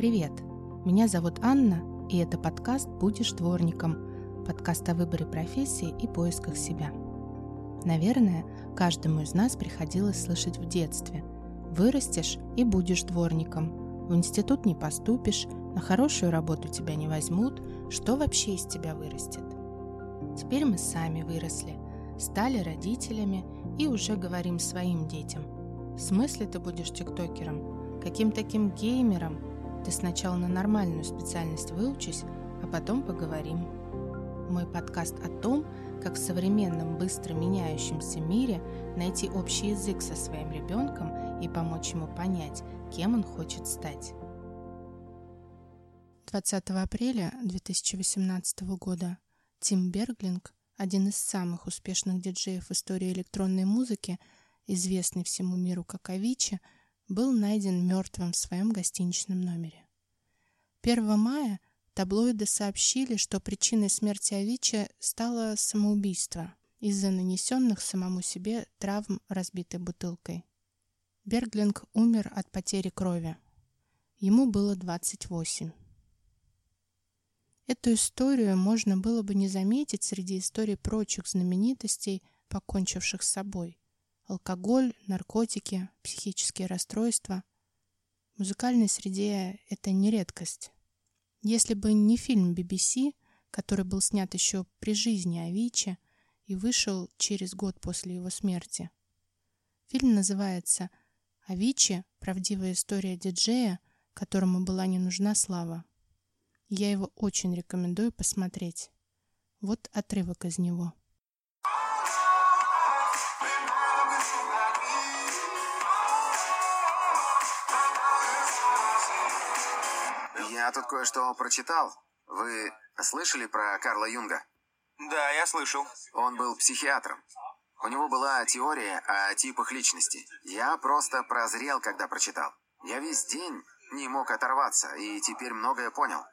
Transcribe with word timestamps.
Привет! 0.00 0.32
Меня 0.86 1.08
зовут 1.08 1.40
Анна, 1.42 1.82
и 2.08 2.16
это 2.16 2.38
подкаст 2.38 2.88
«Будешь 2.88 3.32
дворником» 3.32 3.98
подкаст 4.46 4.88
о 4.88 4.94
выборе 4.94 5.26
профессии 5.26 5.94
и 6.00 6.06
поисках 6.06 6.56
себя. 6.56 6.90
Наверное, 7.84 8.46
каждому 8.74 9.20
из 9.20 9.34
нас 9.34 9.56
приходилось 9.56 10.22
слышать 10.22 10.56
в 10.56 10.64
детстве 10.64 11.22
«Вырастешь 11.72 12.38
и 12.56 12.64
будешь 12.64 13.02
дворником», 13.02 14.06
«В 14.08 14.14
институт 14.14 14.64
не 14.64 14.74
поступишь», 14.74 15.46
«На 15.74 15.82
хорошую 15.82 16.32
работу 16.32 16.68
тебя 16.68 16.94
не 16.94 17.06
возьмут», 17.06 17.62
«Что 17.90 18.16
вообще 18.16 18.54
из 18.54 18.64
тебя 18.64 18.94
вырастет?» 18.94 19.44
Теперь 20.34 20.64
мы 20.64 20.78
сами 20.78 21.20
выросли, 21.20 21.76
стали 22.18 22.62
родителями 22.62 23.44
и 23.78 23.86
уже 23.86 24.16
говорим 24.16 24.60
своим 24.60 25.06
детям. 25.06 25.42
В 25.94 26.00
смысле 26.00 26.46
ты 26.46 26.58
будешь 26.58 26.90
тиктокером? 26.90 28.00
Каким 28.00 28.32
таким 28.32 28.70
геймером? 28.70 29.49
Ты 29.84 29.92
сначала 29.92 30.36
на 30.36 30.48
нормальную 30.48 31.04
специальность 31.04 31.70
выучись, 31.70 32.24
а 32.62 32.66
потом 32.66 33.02
поговорим. 33.02 33.58
Мой 34.50 34.66
подкаст 34.66 35.14
о 35.24 35.28
том, 35.28 35.64
как 36.02 36.14
в 36.14 36.18
современном 36.18 36.98
быстро 36.98 37.34
меняющемся 37.34 38.20
мире 38.20 38.60
найти 38.96 39.28
общий 39.28 39.68
язык 39.68 40.02
со 40.02 40.16
своим 40.16 40.50
ребенком 40.50 41.40
и 41.40 41.48
помочь 41.48 41.92
ему 41.92 42.06
понять, 42.08 42.62
кем 42.94 43.14
он 43.14 43.22
хочет 43.22 43.66
стать. 43.66 44.12
20 46.26 46.70
апреля 46.70 47.32
2018 47.44 48.62
года 48.78 49.18
Тим 49.58 49.90
Берглинг, 49.90 50.54
один 50.76 51.08
из 51.08 51.16
самых 51.16 51.66
успешных 51.66 52.20
диджеев 52.20 52.66
в 52.66 52.70
истории 52.70 53.12
электронной 53.12 53.64
музыки, 53.64 54.18
известный 54.66 55.24
всему 55.24 55.56
миру 55.56 55.84
как 55.84 56.08
Авичи, 56.10 56.60
был 57.10 57.32
найден 57.32 57.86
мертвым 57.86 58.32
в 58.32 58.36
своем 58.36 58.70
гостиничном 58.70 59.40
номере. 59.40 59.86
1 60.82 61.18
мая 61.18 61.60
таблоиды 61.92 62.46
сообщили, 62.46 63.16
что 63.16 63.40
причиной 63.40 63.90
смерти 63.90 64.34
Авичи 64.34 64.88
стало 65.00 65.56
самоубийство 65.56 66.54
из-за 66.78 67.10
нанесенных 67.10 67.80
самому 67.80 68.22
себе 68.22 68.66
травм 68.78 69.20
разбитой 69.28 69.80
бутылкой. 69.80 70.46
Берглинг 71.24 71.84
умер 71.92 72.32
от 72.34 72.50
потери 72.50 72.88
крови. 72.88 73.36
Ему 74.18 74.50
было 74.50 74.76
28. 74.76 75.72
Эту 77.66 77.94
историю 77.94 78.56
можно 78.56 78.96
было 78.96 79.22
бы 79.22 79.34
не 79.34 79.48
заметить 79.48 80.02
среди 80.02 80.38
историй 80.38 80.76
прочих 80.76 81.26
знаменитостей, 81.26 82.22
покончивших 82.48 83.22
с 83.22 83.30
собой. 83.30 83.78
Алкоголь, 84.30 84.94
наркотики, 85.08 85.88
психические 86.04 86.68
расстройства. 86.68 87.42
В 88.36 88.38
музыкальной 88.38 88.88
среде 88.88 89.58
это 89.68 89.90
не 89.90 90.08
редкость. 90.12 90.70
Если 91.42 91.74
бы 91.74 91.92
не 91.94 92.16
фильм 92.16 92.54
BBC, 92.54 93.16
который 93.50 93.84
был 93.84 94.00
снят 94.00 94.32
еще 94.32 94.66
при 94.78 94.94
жизни 94.94 95.40
Авичи 95.40 95.98
и 96.44 96.54
вышел 96.54 97.10
через 97.16 97.56
год 97.56 97.80
после 97.80 98.14
его 98.14 98.30
смерти. 98.30 98.92
Фильм 99.88 100.14
называется 100.14 100.90
«Авичи. 101.48 102.04
Правдивая 102.20 102.74
история 102.74 103.16
диджея, 103.16 103.80
которому 104.14 104.60
была 104.60 104.86
не 104.86 105.00
нужна 105.00 105.34
слава». 105.34 105.84
Я 106.68 106.88
его 106.88 107.10
очень 107.16 107.52
рекомендую 107.52 108.12
посмотреть. 108.12 108.92
Вот 109.60 109.90
отрывок 109.92 110.44
из 110.44 110.58
него. 110.58 110.94
Я 120.70 120.74
тут 120.74 120.86
кое-что 120.86 121.34
прочитал. 121.34 121.92
Вы 122.26 122.72
слышали 123.02 123.46
про 123.46 123.76
Карла 123.80 124.04
Юнга? 124.04 124.46
Да, 124.98 125.30
я 125.30 125.44
слышал. 125.44 125.84
Он 126.12 126.36
был 126.36 126.54
психиатром. 126.54 127.20
У 127.82 127.88
него 127.88 128.08
была 128.08 128.44
теория 128.44 129.00
о 129.00 129.34
типах 129.34 129.72
личности. 129.72 130.24
Я 130.44 130.76
просто 130.76 131.24
прозрел, 131.24 131.80
когда 131.80 132.06
прочитал. 132.06 132.54
Я 132.84 133.00
весь 133.00 133.24
день 133.24 133.64
не 133.94 134.06
мог 134.06 134.30
оторваться, 134.30 134.94
и 134.94 135.20
теперь 135.20 135.52
многое 135.52 135.90
понял. 135.90 136.24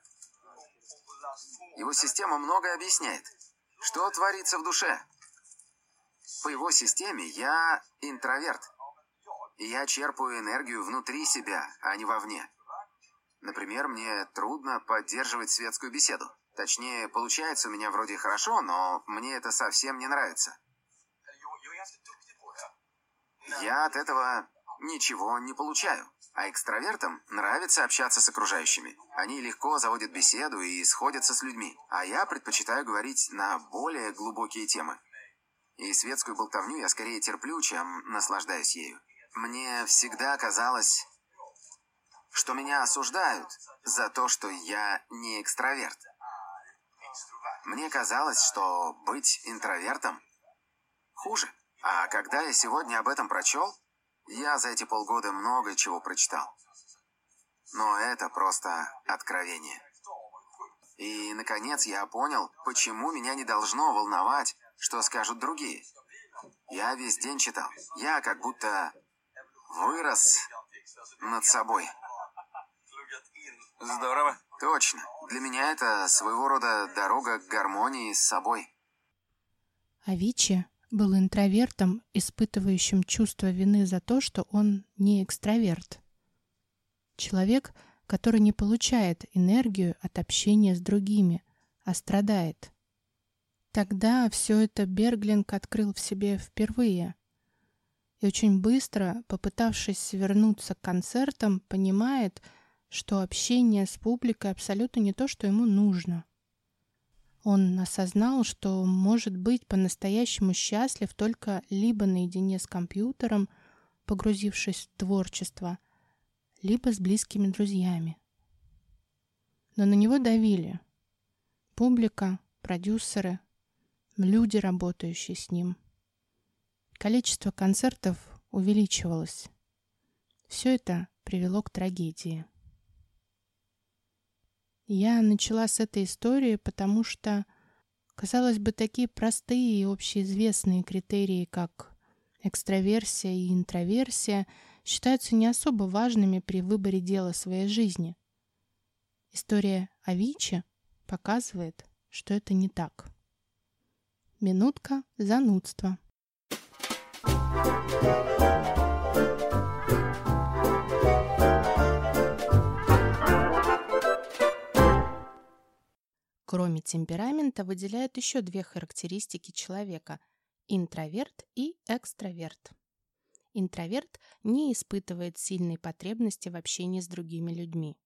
Его 1.77 1.91
система 1.93 2.37
многое 2.37 2.75
объясняет. 2.75 3.25
Что 3.79 4.07
творится 4.11 4.59
в 4.59 4.63
душе? 4.63 5.03
По 6.43 6.49
его 6.49 6.69
системе 6.69 7.25
я 7.25 7.81
интроверт. 8.01 8.61
И 9.57 9.65
я 9.65 9.87
черпаю 9.87 10.41
энергию 10.41 10.85
внутри 10.85 11.25
себя, 11.25 11.67
а 11.81 11.95
не 11.95 12.05
вовне. 12.05 12.47
Например, 13.41 13.87
мне 13.87 14.25
трудно 14.33 14.79
поддерживать 14.79 15.49
светскую 15.49 15.91
беседу. 15.91 16.25
Точнее, 16.55 17.07
получается 17.07 17.67
у 17.67 17.71
меня 17.71 17.91
вроде 17.91 18.17
хорошо, 18.17 18.61
но 18.61 19.03
мне 19.05 19.35
это 19.35 19.51
совсем 19.51 19.99
не 19.99 20.07
нравится. 20.07 20.57
Я 23.61 23.85
от 23.85 23.95
этого 23.95 24.49
ничего 24.79 25.39
не 25.39 25.53
получаю. 25.53 26.11
А 26.33 26.49
экстравертам 26.49 27.23
нравится 27.29 27.83
общаться 27.83 28.21
с 28.21 28.29
окружающими. 28.29 28.95
Они 29.15 29.41
легко 29.41 29.79
заводят 29.79 30.11
беседу 30.11 30.59
и 30.61 30.83
сходятся 30.83 31.33
с 31.33 31.41
людьми. 31.41 31.75
А 31.89 32.05
я 32.05 32.25
предпочитаю 32.25 32.85
говорить 32.85 33.29
на 33.31 33.57
более 33.71 34.11
глубокие 34.13 34.67
темы. 34.67 34.99
И 35.77 35.93
светскую 35.93 36.35
болтовню 36.35 36.77
я 36.77 36.89
скорее 36.89 37.19
терплю, 37.21 37.59
чем 37.61 38.03
наслаждаюсь 38.11 38.75
ею. 38.75 38.99
Мне 39.33 39.85
всегда 39.85 40.37
казалось, 40.37 41.05
что 42.37 42.53
меня 42.53 42.83
осуждают 42.83 43.49
за 43.83 44.09
то, 44.09 44.27
что 44.27 44.47
я 44.47 45.03
не 45.09 45.41
экстраверт. 45.41 45.97
Мне 47.65 47.89
казалось, 47.89 48.39
что 48.43 48.93
быть 49.07 49.41
интровертом 49.45 50.21
хуже. 51.15 51.51
А 51.81 52.07
когда 52.07 52.41
я 52.41 52.53
сегодня 52.53 52.99
об 52.99 53.07
этом 53.07 53.27
прочел, 53.27 53.75
я 54.27 54.59
за 54.59 54.69
эти 54.69 54.83
полгода 54.83 55.31
много 55.31 55.75
чего 55.75 55.99
прочитал. 55.99 56.55
Но 57.73 57.97
это 57.97 58.29
просто 58.29 58.87
откровение. 59.07 59.81
И, 60.97 61.33
наконец, 61.33 61.87
я 61.87 62.05
понял, 62.05 62.51
почему 62.65 63.11
меня 63.11 63.33
не 63.33 63.45
должно 63.45 63.93
волновать, 63.93 64.55
что 64.77 65.01
скажут 65.01 65.39
другие. 65.39 65.83
Я 66.69 66.93
весь 66.93 67.17
день 67.17 67.39
читал. 67.39 67.69
Я 67.95 68.21
как 68.21 68.39
будто 68.41 68.93
вырос 69.69 70.37
над 71.19 71.43
собой. 71.45 71.89
Здорово. 73.79 74.37
Точно. 74.59 74.99
Для 75.29 75.39
меня 75.39 75.71
это 75.71 76.07
своего 76.07 76.47
рода 76.47 76.89
дорога 76.95 77.39
к 77.39 77.47
гармонии 77.47 78.13
с 78.13 78.19
собой. 78.19 78.67
Авичи 80.05 80.65
был 80.89 81.15
интровертом, 81.15 82.01
испытывающим 82.13 83.03
чувство 83.03 83.51
вины 83.51 83.85
за 83.85 83.99
то, 83.99 84.19
что 84.19 84.47
он 84.51 84.85
не 84.97 85.23
экстраверт. 85.23 85.99
Человек, 87.17 87.73
который 88.07 88.39
не 88.39 88.51
получает 88.51 89.25
энергию 89.33 89.95
от 90.01 90.17
общения 90.17 90.75
с 90.75 90.79
другими, 90.79 91.43
а 91.83 91.93
страдает. 91.93 92.71
Тогда 93.71 94.29
все 94.29 94.59
это 94.59 94.85
Берглинг 94.85 95.53
открыл 95.53 95.93
в 95.93 95.99
себе 95.99 96.37
впервые. 96.37 97.15
И 98.21 98.25
очень 98.25 98.59
быстро, 98.59 99.23
попытавшись 99.27 100.13
вернуться 100.13 100.73
к 100.73 100.81
концертам, 100.81 101.59
понимает, 101.59 102.41
что 102.41 102.56
общение 103.21 103.85
с 103.85 103.97
публикой 103.97 104.51
абсолютно 104.51 104.99
не 105.01 105.13
то, 105.13 105.27
что 105.27 105.47
ему 105.47 105.65
нужно– 105.65 106.25
он 107.49 107.79
осознал, 107.79 108.43
что 108.43 108.83
может 108.83 109.37
быть 109.37 109.65
по-настоящему 109.67 110.53
счастлив 110.53 111.13
только 111.13 111.61
либо 111.69 112.05
наедине 112.05 112.59
с 112.59 112.67
компьютером, 112.67 113.47
погрузившись 114.05 114.89
в 114.93 114.97
творчество, 114.97 115.79
либо 116.61 116.91
с 116.91 116.99
близкими 116.99 117.47
друзьями. 117.47 118.17
Но 119.77 119.85
на 119.85 119.93
него 119.93 120.19
давили. 120.19 120.81
Публика, 121.73 122.37
продюсеры, 122.59 123.39
люди, 124.17 124.57
работающие 124.57 125.37
с 125.37 125.49
ним. 125.49 125.77
Количество 126.97 127.51
концертов 127.51 128.17
увеличивалось. 128.51 129.47
Все 130.49 130.75
это 130.75 131.07
привело 131.23 131.63
к 131.63 131.69
трагедии. 131.69 132.43
Я 134.87 135.21
начала 135.21 135.67
с 135.67 135.81
этой 135.81 136.05
истории, 136.05 136.55
потому 136.55 137.03
что, 137.03 137.45
казалось 138.15 138.57
бы, 138.57 138.71
такие 138.71 139.09
простые 139.09 139.81
и 139.81 139.85
общеизвестные 139.85 140.81
критерии, 140.81 141.43
как 141.43 141.93
экстраверсия 142.41 143.33
и 143.33 143.51
интроверсия, 143.51 144.47
считаются 144.85 145.35
не 145.35 145.45
особо 145.47 145.83
важными 145.83 146.39
при 146.39 146.61
выборе 146.61 147.01
дела 147.01 147.33
своей 147.33 147.67
жизни. 147.67 148.15
История 149.33 149.89
Авичи 150.03 150.63
показывает, 151.05 151.85
что 152.09 152.33
это 152.33 152.53
не 152.53 152.69
так. 152.69 153.11
Минутка 154.39 155.03
занудства. 155.17 155.97
Кроме 166.47 166.79
темперамента 166.79 167.65
выделяют 167.65 168.15
еще 168.15 168.39
две 168.39 168.63
характеристики 168.63 169.51
человека– 169.51 170.21
интроверт 170.69 171.45
и 171.55 171.75
экстраверт. 171.89 172.71
Интроверт 173.53 174.17
не 174.43 174.71
испытывает 174.71 175.37
сильной 175.37 175.77
потребности 175.77 176.47
в 176.47 176.55
общении 176.55 177.01
с 177.01 177.07
другими 177.09 177.51
людьми. 177.51 177.97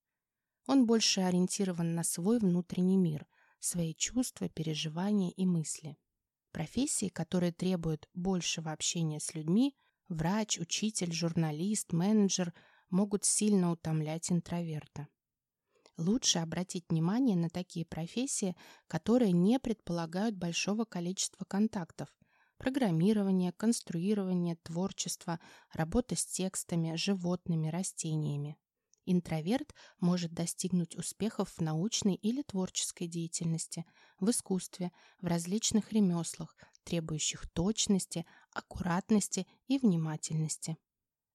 Он 0.66 0.88
больше 0.88 1.22
ориентирован 1.22 1.94
на 1.94 2.04
свой 2.04 2.40
внутренний 2.40 2.98
мир, 2.98 3.28
свои 3.60 3.94
чувства, 3.94 4.50
переживания 4.50 5.30
и 5.30 5.46
мысли. 5.46 5.96
Профессии, 6.52 7.10
которые 7.10 7.52
требуют 7.52 8.10
большего 8.16 8.72
общения 8.72 9.20
с 9.20 9.36
людьми– 9.36 9.76
врач, 10.10 10.58
учитель, 10.58 11.14
журналист, 11.14 11.94
менеджер– 11.94 12.56
могут 12.90 13.24
сильно 13.24 13.72
утомлять 13.72 14.32
интроверта. 14.32 15.08
Лучше 15.98 16.40
обратить 16.40 16.86
внимание 16.90 17.36
на 17.36 17.50
такие 17.50 17.86
профессии, 17.86 18.56
которые 18.88 19.32
не 19.34 19.60
предполагают 19.60 20.36
большого 20.36 20.86
количества 20.86 21.46
контактов. 21.46 22.10
Программирование, 22.58 23.52
конструирование, 23.52 24.56
творчество, 24.64 25.40
работа 25.74 26.16
с 26.16 26.26
текстами, 26.26 26.96
животными, 26.96 27.70
растениями. 27.70 28.58
Интроверт 29.06 29.74
может 30.00 30.32
достигнуть 30.32 30.96
успехов 30.96 31.50
в 31.50 31.62
научной 31.62 32.16
или 32.16 32.44
творческой 32.44 33.08
деятельности, 33.08 33.86
в 34.20 34.30
искусстве, 34.30 34.92
в 35.20 35.26
различных 35.26 35.92
ремеслах, 35.92 36.56
требующих 36.84 37.50
точности, 37.50 38.26
аккуратности 38.54 39.48
и 39.68 39.80
внимательности. 39.80 40.78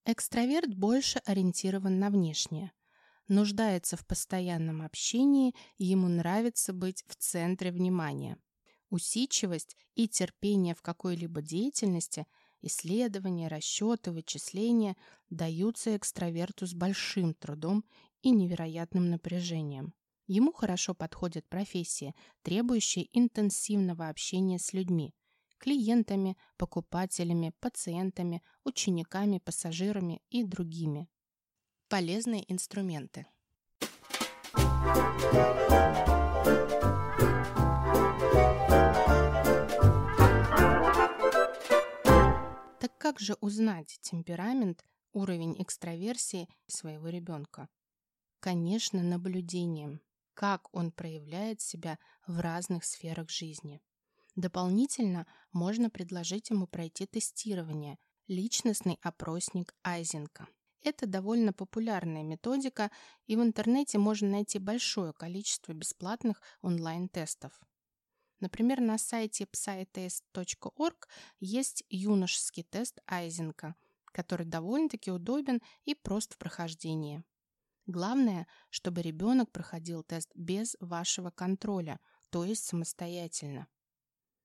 Экстраверт 0.05 0.73
больше 0.75 1.19
ориентирован 1.25 1.99
на 1.99 2.09
внешнее– 2.09 2.73
нуждается 3.29 3.97
в 3.97 4.07
постоянном 4.07 4.83
общении, 4.83 5.55
ему 5.79 6.09
нравится 6.09 6.73
быть 6.73 7.05
в 7.07 7.17
центре 7.17 7.71
внимания. 7.71 8.39
Усидчивость 8.91 9.77
и 9.95 10.09
терпение 10.09 10.75
в 10.75 10.83
какой-либо 10.83 11.43
деятельности, 11.43 12.27
исследования, 12.63 13.49
расчеты, 13.49 14.13
вычисления 14.13 14.97
даются 15.29 15.97
экстраверту 15.97 16.67
с 16.67 16.75
большим 16.75 17.35
трудом 17.35 17.85
и 18.23 18.31
невероятным 18.31 19.11
напряжением. 19.11 19.95
Ему 20.27 20.53
хорошо 20.53 20.95
подходят 20.95 21.49
профессии, 21.49 22.15
требующие 22.43 23.09
интенсивного 23.13 24.09
общения 24.09 24.59
с 24.59 24.73
людьми, 24.73 25.15
клиентами, 25.59 26.37
покупателями, 26.57 27.53
пациентами, 27.61 28.43
учениками, 28.65 29.39
пассажирами 29.39 30.21
и 30.31 30.43
другими. 30.43 31.09
Полезные 31.89 32.45
инструменты. 32.53 33.27
Так 42.81 42.99
как 42.99 43.21
же 43.21 43.37
узнать 43.41 44.01
темперамент, 44.03 44.85
уровень 45.13 45.55
экстраверсии 45.63 46.49
своего 46.67 47.09
ребенка? 47.09 47.69
Конечно, 48.41 49.01
наблюдением, 49.05 50.01
как 50.35 50.69
он 50.75 50.91
проявляет 50.91 51.61
себя 51.61 52.01
в 52.27 52.41
разных 52.41 52.85
сферах 52.85 53.31
жизни. 53.31 53.81
Дополнительно 54.35 55.25
можно 55.53 55.89
предложить 55.89 56.51
ему 56.51 56.67
пройти 56.67 57.07
тестирование 57.07 57.97
личностный 58.27 58.99
опросник 59.03 59.73
Айзенка. 59.85 60.49
Это 60.87 61.09
довольно 61.09 61.53
популярная 61.53 62.23
методика, 62.23 62.93
и 63.27 63.35
в 63.35 63.43
интернете 63.43 63.99
можно 63.99 64.29
найти 64.29 64.61
большое 64.61 65.13
количество 65.13 65.73
бесплатных 65.73 66.41
онлайн-тестов. 66.63 67.61
Например, 68.39 68.81
на 68.81 68.97
сайте 68.97 69.47
psytest.org 69.47 71.09
есть 71.41 71.83
юношеский 71.89 72.63
тест 72.63 73.01
Айзенка, 73.09 73.75
который 74.13 74.47
довольно-таки 74.47 75.11
удобен 75.11 75.61
и 75.87 75.97
прост 75.97 76.35
в 76.35 76.39
прохождении. 76.39 77.25
Главное, 77.87 78.47
чтобы 78.71 79.03
ребенок 79.03 79.51
проходил 79.51 80.05
тест 80.05 80.31
без 80.37 80.77
вашего 80.79 81.31
контроля, 81.33 81.99
то 82.31 82.45
есть 82.45 82.65
самостоятельно. 82.65 83.67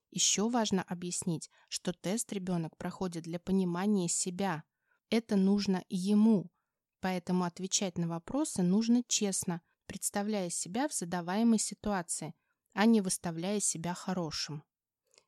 Еще 0.09 0.49
важно 0.49 0.81
объяснить, 0.81 1.51
что 1.69 1.93
тест 1.93 2.33
ребенок 2.33 2.75
проходит 2.77 3.25
для 3.25 3.39
понимания 3.39 4.09
себя, 4.09 4.63
это 5.11 5.35
нужно 5.35 5.83
ему, 5.89 6.49
поэтому 7.01 7.43
отвечать 7.43 7.97
на 7.97 8.07
вопросы 8.07 8.63
нужно 8.63 9.03
честно, 9.07 9.61
представляя 9.85 10.49
себя 10.49 10.87
в 10.87 10.93
задаваемой 10.93 11.59
ситуации, 11.59 12.33
а 12.73 12.85
не 12.85 13.01
выставляя 13.01 13.59
себя 13.59 13.93
хорошим. 13.93 14.63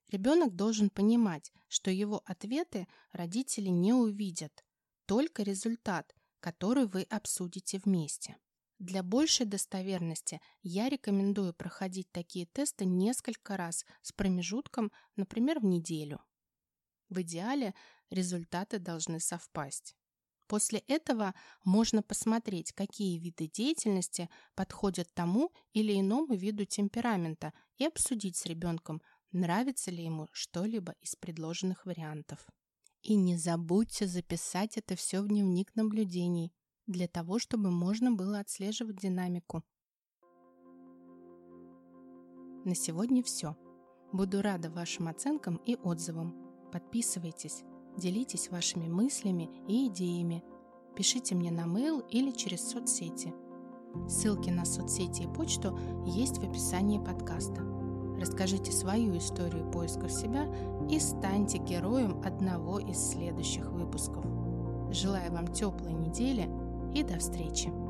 Ребенок 0.10 0.56
должен 0.56 0.90
понимать, 0.90 1.52
что 1.68 1.92
его 1.92 2.22
ответы 2.26 2.88
родители 3.12 3.70
не 3.70 3.94
увидят, 3.94 4.64
только 5.06 5.44
результат, 5.44 6.16
который 6.40 6.86
вы 6.86 7.04
обсудите 7.04 7.80
вместе. 7.84 8.38
Для 8.80 9.04
большей 9.04 9.46
достоверности 9.46 10.42
я 10.62 10.90
рекомендую 10.90 11.54
проходить 11.54 12.12
такие 12.12 12.46
тесты 12.46 12.86
несколько 12.86 13.58
раз 13.58 13.86
с 14.02 14.12
промежутком, 14.12 14.92
например, 15.16 15.60
в 15.60 15.66
неделю. 15.66 16.22
В 17.10 17.22
идеале 17.22 17.74
результаты 18.10 18.80
должны 18.80 19.20
совпасть. 19.20 19.96
После 20.48 20.80
этого 20.80 21.34
можно 21.64 22.04
посмотреть, 22.04 22.74
какие 22.74 23.18
виды 23.18 23.48
деятельности 23.48 24.30
подходят 24.56 25.12
тому 25.14 25.52
или 25.74 26.00
иному 26.00 26.36
виду 26.36 26.66
темперамента 26.66 27.54
и 27.78 27.86
обсудить 27.86 28.38
с 28.38 28.46
ребенком, 28.46 29.02
нравится 29.32 29.90
ли 29.90 30.04
ему 30.04 30.28
что-либо 30.32 30.94
из 31.02 31.16
предложенных 31.16 31.86
вариантов. 31.86 32.46
И 33.02 33.16
не 33.16 33.36
забудьте 33.36 34.06
записать 34.08 34.78
это 34.78 34.96
все 34.96 35.22
в 35.22 35.28
дневник 35.28 35.76
наблюдений, 35.76 36.54
для 36.88 37.08
того, 37.08 37.40
чтобы 37.40 37.72
можно 37.72 38.12
было 38.12 38.40
отслеживать 38.40 38.98
динамику. 38.98 39.64
На 42.66 42.76
сегодня 42.76 43.24
все. 43.24 43.58
Буду 44.14 44.42
рада 44.42 44.70
вашим 44.70 45.08
оценкам 45.08 45.58
и 45.66 45.76
отзывам. 45.76 46.70
Подписывайтесь, 46.72 47.64
делитесь 47.98 48.50
вашими 48.50 48.88
мыслями 48.88 49.50
и 49.68 49.88
идеями. 49.88 50.44
Пишите 50.96 51.36
мне 51.36 51.52
на 51.52 51.66
mail 51.66 52.06
или 52.10 52.32
через 52.32 52.70
соцсети. 52.70 53.34
Ссылки 54.08 54.50
на 54.50 54.66
соцсети 54.66 55.24
и 55.24 55.28
почту 55.28 55.78
есть 56.06 56.38
в 56.38 56.44
описании 56.44 57.00
подкаста. 57.00 57.62
Расскажите 58.20 58.72
свою 58.72 59.18
историю 59.18 59.70
поисков 59.72 60.12
себя 60.12 60.48
и 60.90 61.00
станьте 61.00 61.58
героем 61.58 62.22
одного 62.24 62.80
из 62.80 62.98
следующих 62.98 63.72
выпусков. 63.72 64.26
Желаю 64.92 65.32
вам 65.32 65.48
теплой 65.48 65.94
недели 65.94 66.50
и 66.94 67.04
до 67.04 67.20
встречи! 67.20 67.83